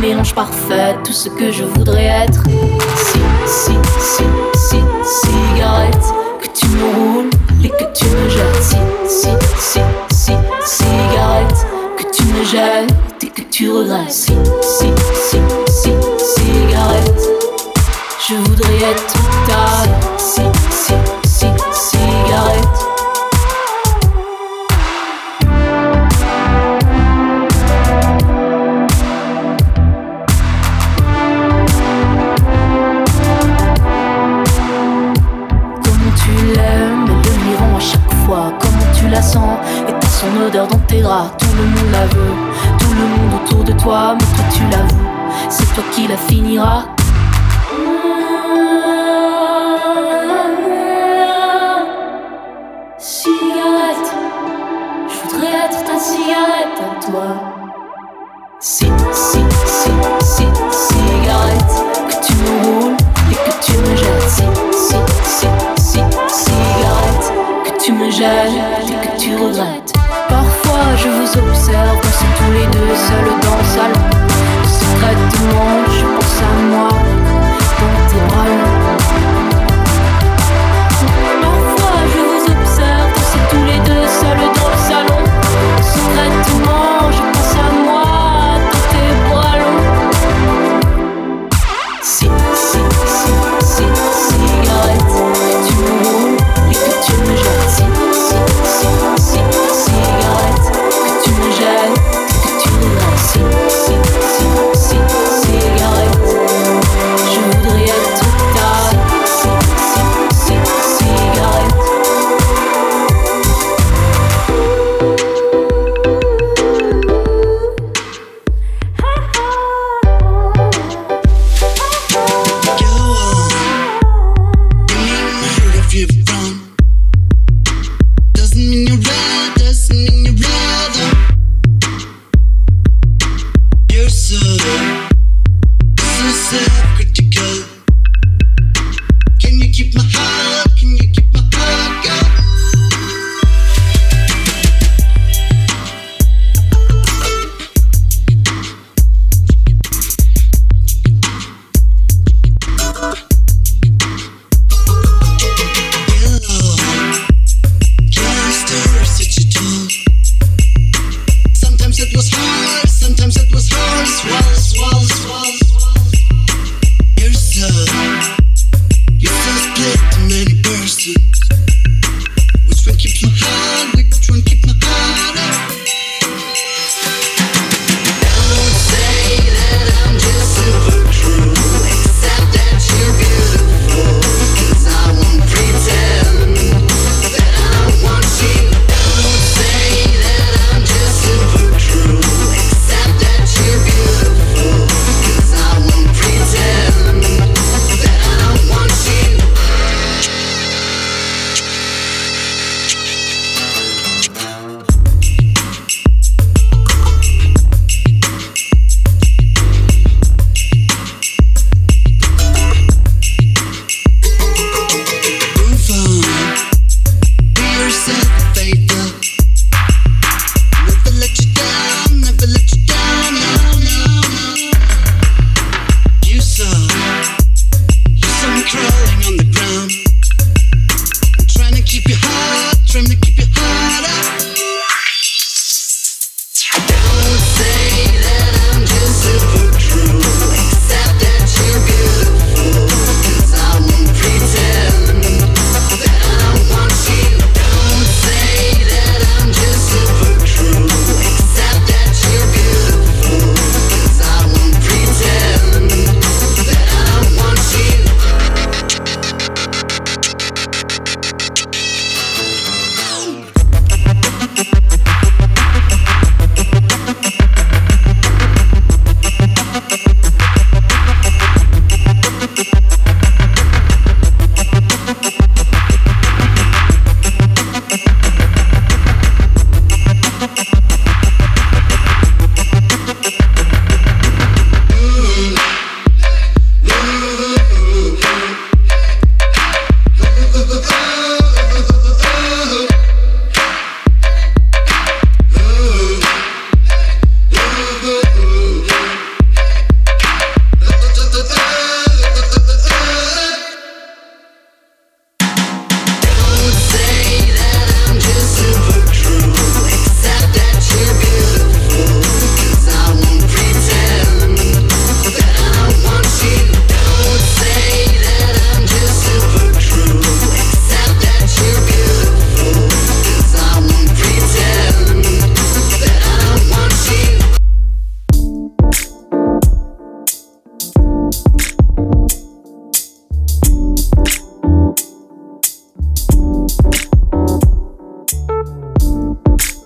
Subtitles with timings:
[0.00, 2.42] mélange parfait, tout ce que je voudrais être.
[2.96, 6.04] Si, si, si, si, cigarette,
[6.40, 7.30] que tu me roules
[7.62, 8.62] et que tu me jettes.
[8.62, 8.76] Si,
[9.06, 9.28] si,
[9.58, 10.32] si, si,
[10.64, 11.66] cigarette,
[11.98, 14.10] que tu me jettes et que tu regrettes.
[14.10, 14.32] Si,
[14.62, 17.22] si, si, si, cigarette,
[18.28, 19.14] je voudrais être
[19.46, 20.18] ta.
[20.18, 20.40] Si,
[20.70, 21.19] si, si,
[40.52, 41.30] dans tes draps.
[41.38, 42.34] Tout le monde la veut,
[42.78, 45.06] tout le monde autour de toi, mais toi tu l'avoues.
[45.48, 46.84] C'est toi qui la finiras.
[52.98, 54.14] Cigarette,
[55.08, 57.26] je voudrais être ta cigarette à toi.
[58.60, 59.90] Si, si, si,
[60.20, 61.74] si, cigarette,
[62.08, 62.96] que tu me roules
[63.30, 64.28] et que tu me jettes.
[64.28, 67.32] Si, si, si, si, cigarette,
[67.64, 68.50] que tu me jettes
[68.88, 69.92] et que tu regrettes.
[70.96, 74.04] Je vous observe, danser tous les deux seuls dans le salon.
[74.64, 76.88] Secrètement, je pense à moi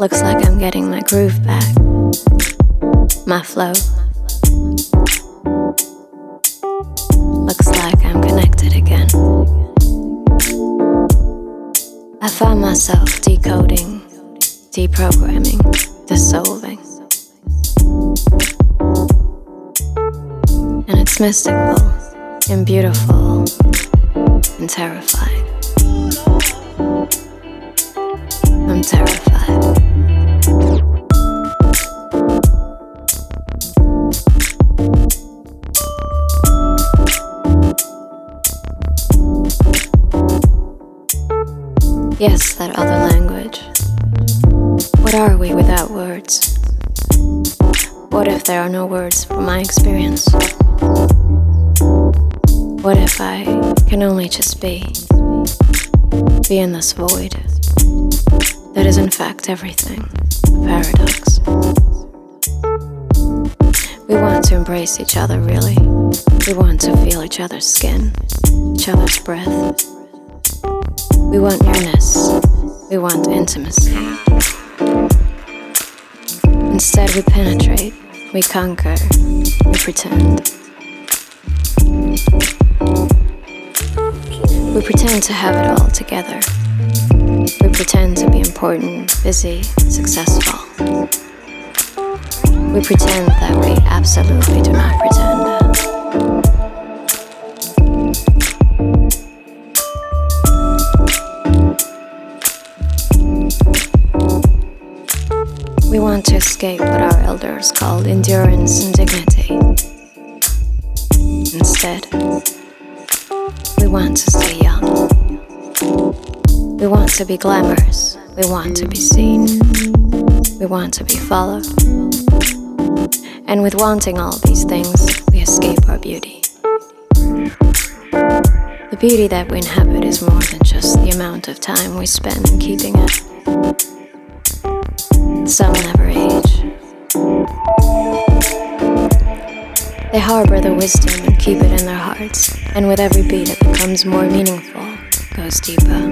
[0.05, 1.65] Looks like I'm getting my groove back,
[3.27, 3.73] my flow.
[7.17, 9.09] Looks like I'm connected again.
[12.21, 14.03] I find myself decoding,
[14.77, 15.63] deprogramming,
[16.07, 16.81] dissolving.
[20.87, 21.81] And it's mystical
[22.51, 23.47] and beautiful
[24.59, 25.47] and terrifying.
[28.69, 29.94] I'm terrified.
[42.27, 43.61] Yes, that other language.
[45.03, 46.57] What are we without words?
[48.09, 50.27] What if there are no words for my experience?
[52.83, 53.45] What if I
[53.87, 54.87] can only just be?
[56.49, 57.33] Be in this void
[58.73, 60.09] that is, in fact, everything
[60.47, 61.41] a paradox.
[64.09, 65.77] We want to embrace each other, really.
[66.47, 68.15] We want to feel each other's skin,
[68.75, 69.94] each other's breath.
[71.31, 72.29] We want nearness,
[72.91, 73.97] we want intimacy.
[76.45, 77.95] Instead, we penetrate,
[78.33, 78.95] we conquer,
[79.65, 80.51] we pretend.
[84.75, 86.41] We pretend to have it all together.
[87.61, 90.61] We pretend to be important, busy, successful.
[92.73, 95.64] We pretend that we absolutely do not pretend.
[105.95, 109.55] We want to escape what our elders called endurance and dignity.
[111.57, 112.09] Instead,
[113.79, 114.83] we want to stay young.
[116.79, 118.19] We want to be glamorous.
[118.37, 119.47] We want to be seen.
[120.59, 121.65] We want to be followed.
[123.47, 126.41] And with wanting all these things, we escape our beauty.
[128.11, 132.51] The beauty that we inhabit is more than just the amount of time we spend
[132.51, 134.04] in keeping it.
[135.47, 136.63] Some never age.
[140.11, 143.59] They harbor the wisdom and keep it in their hearts, and with every beat it
[143.61, 144.83] becomes more meaningful,
[145.37, 146.11] goes deeper.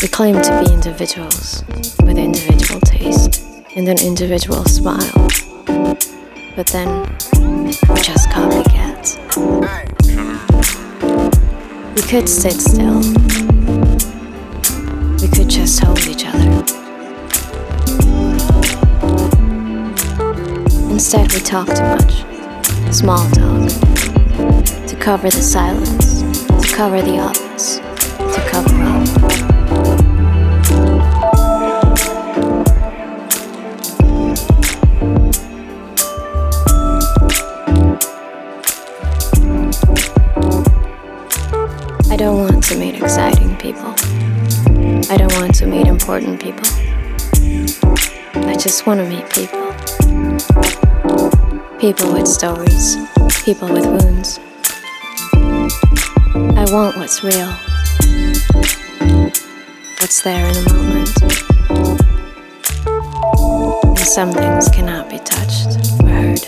[0.00, 1.64] We claim to be individuals
[2.02, 3.42] with individual taste
[3.76, 5.28] and an individual smile,
[6.56, 6.88] but then
[7.88, 9.18] we're just copycats.
[11.94, 13.51] We could sit still.
[15.22, 16.50] We could just hold each other.
[20.90, 22.24] Instead, we talk too much.
[22.92, 23.68] Small talk.
[24.88, 27.76] To cover the silence, to cover the obvious,
[28.18, 29.08] to cover up.
[42.10, 43.94] I don't want to meet exciting people.
[45.10, 46.66] I don't want to meet important people.
[48.34, 49.62] I just want to meet people.
[51.78, 52.96] People with stories,
[53.44, 54.38] people with wounds.
[56.56, 57.52] I want what's real,
[60.00, 61.08] what's there in the moment.
[63.86, 66.40] And some things cannot be touched or heard.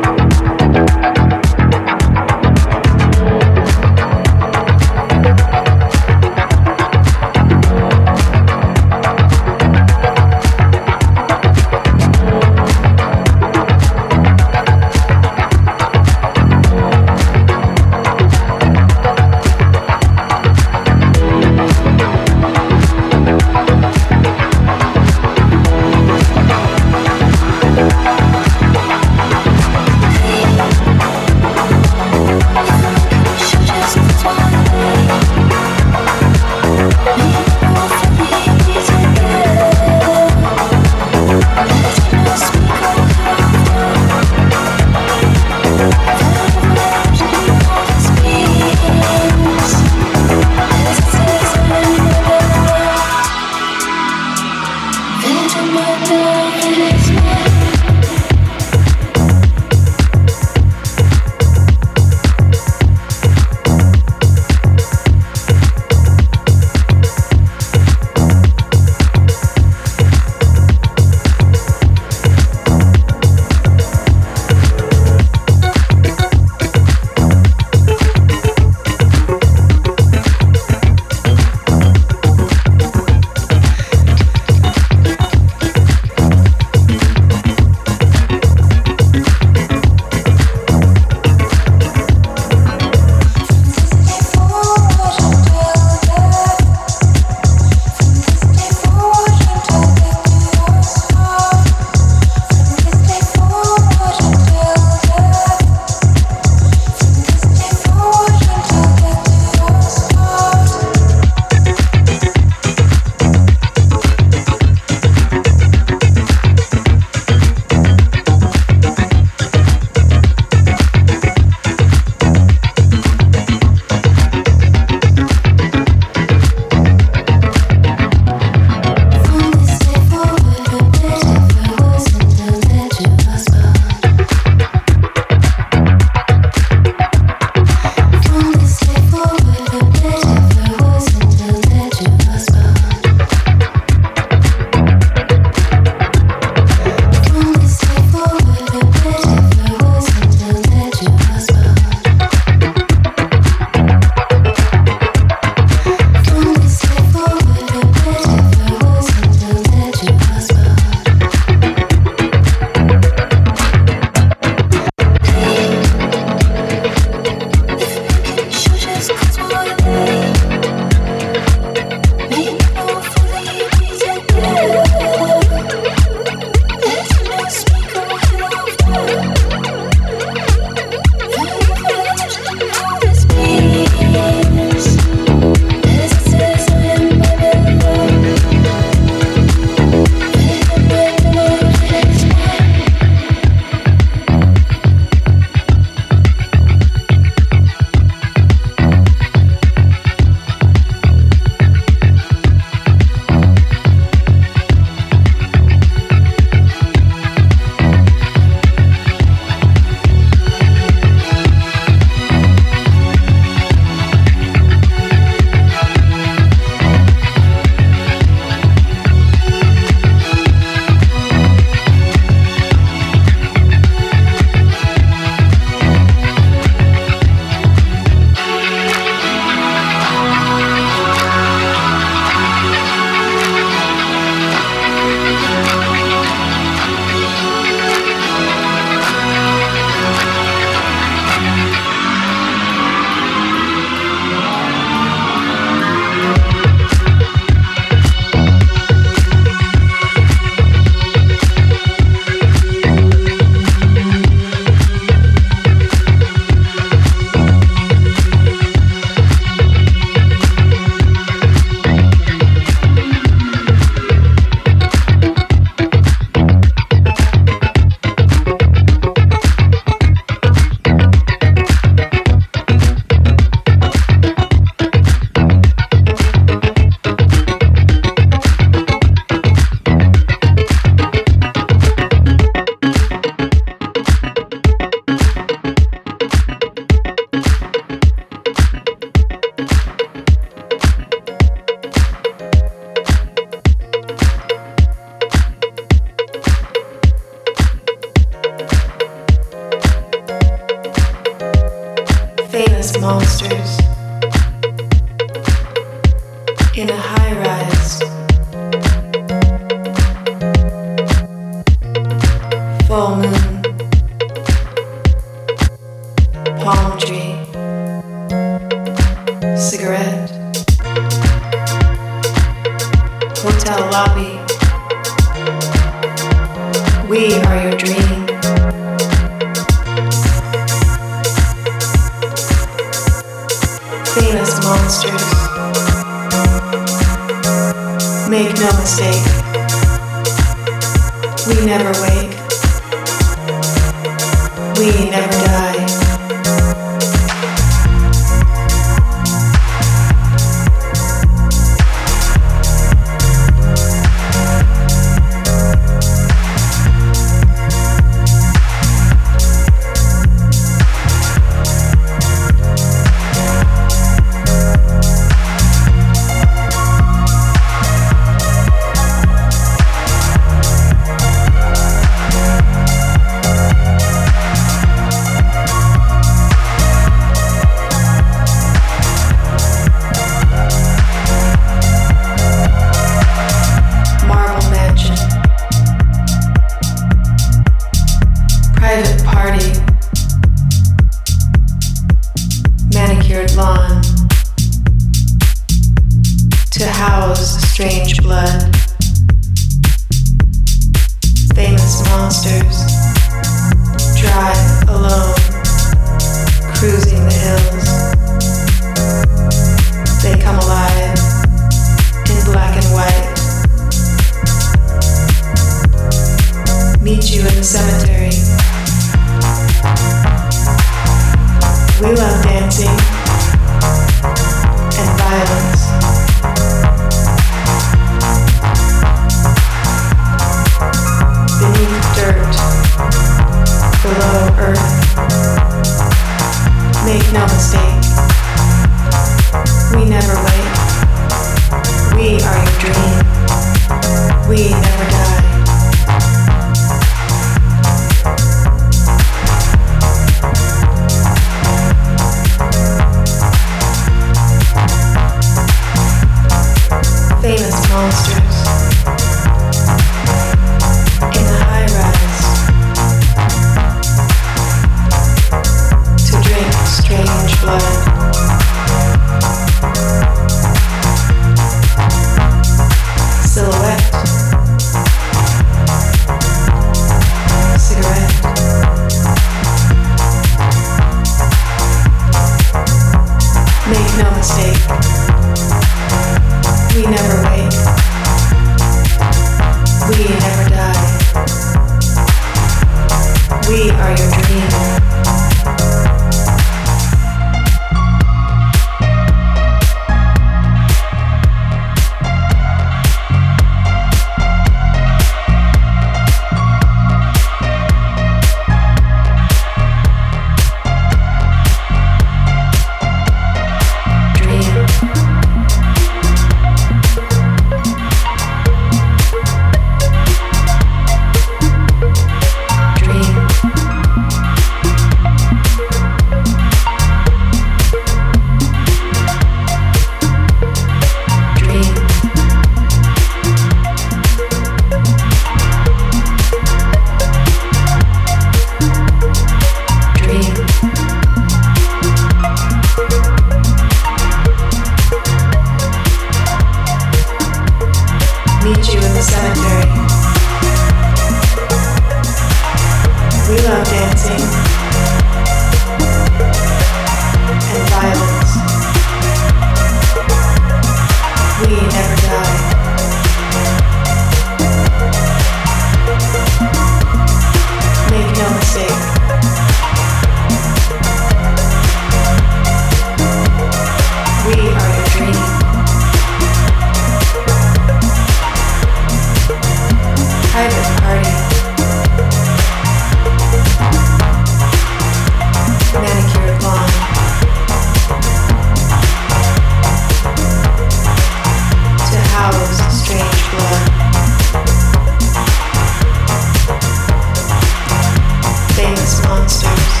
[599.31, 600.00] monsters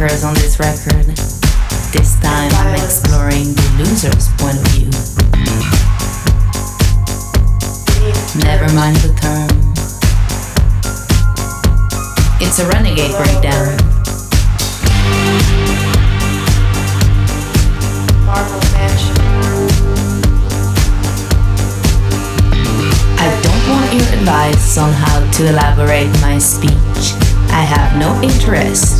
[0.00, 1.06] moneymakers on this record.
[1.92, 4.90] This time I'm exploring the loser's point of view.
[8.42, 9.50] Never mind the term.
[12.40, 13.76] It's a renegade breakdown.
[23.18, 26.70] I don't want your advice on how to elaborate my speech.
[27.52, 28.99] I have no interest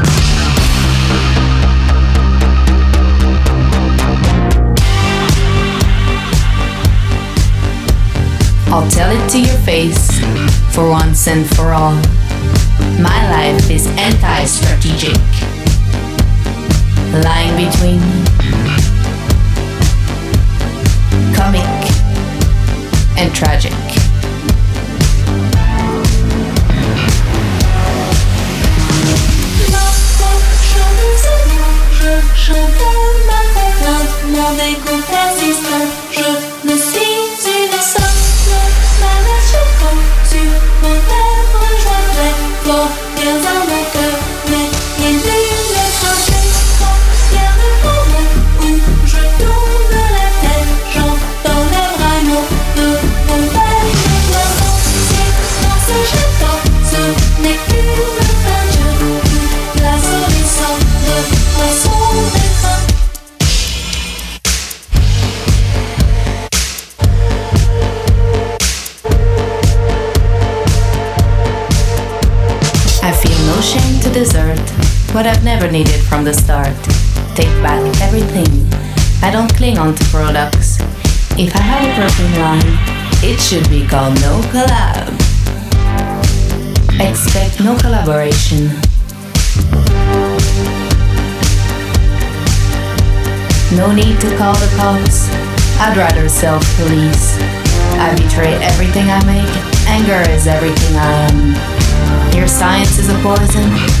[8.73, 10.21] I'll tell it to your face
[10.73, 11.95] for once and for all.
[13.01, 15.17] My life is anti strategic,
[17.21, 17.99] lying between
[21.35, 21.67] comic
[23.19, 23.73] and tragic.
[32.35, 32.53] Je
[34.31, 35.87] mon dégoût persistant.
[36.11, 36.50] Je
[75.61, 76.75] never needed from the start.
[77.35, 78.49] Take back everything.
[79.21, 80.79] I don't cling on to products.
[81.37, 82.73] If I have a perfume line,
[83.21, 85.13] it should be called No Collab.
[86.99, 88.73] Expect no collaboration.
[93.77, 95.29] No need to call the cops.
[95.77, 97.37] I'd rather self police.
[98.01, 99.53] I betray everything I make.
[99.85, 102.35] Anger is everything I am.
[102.35, 104.00] Your science is a poison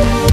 [0.00, 0.30] Je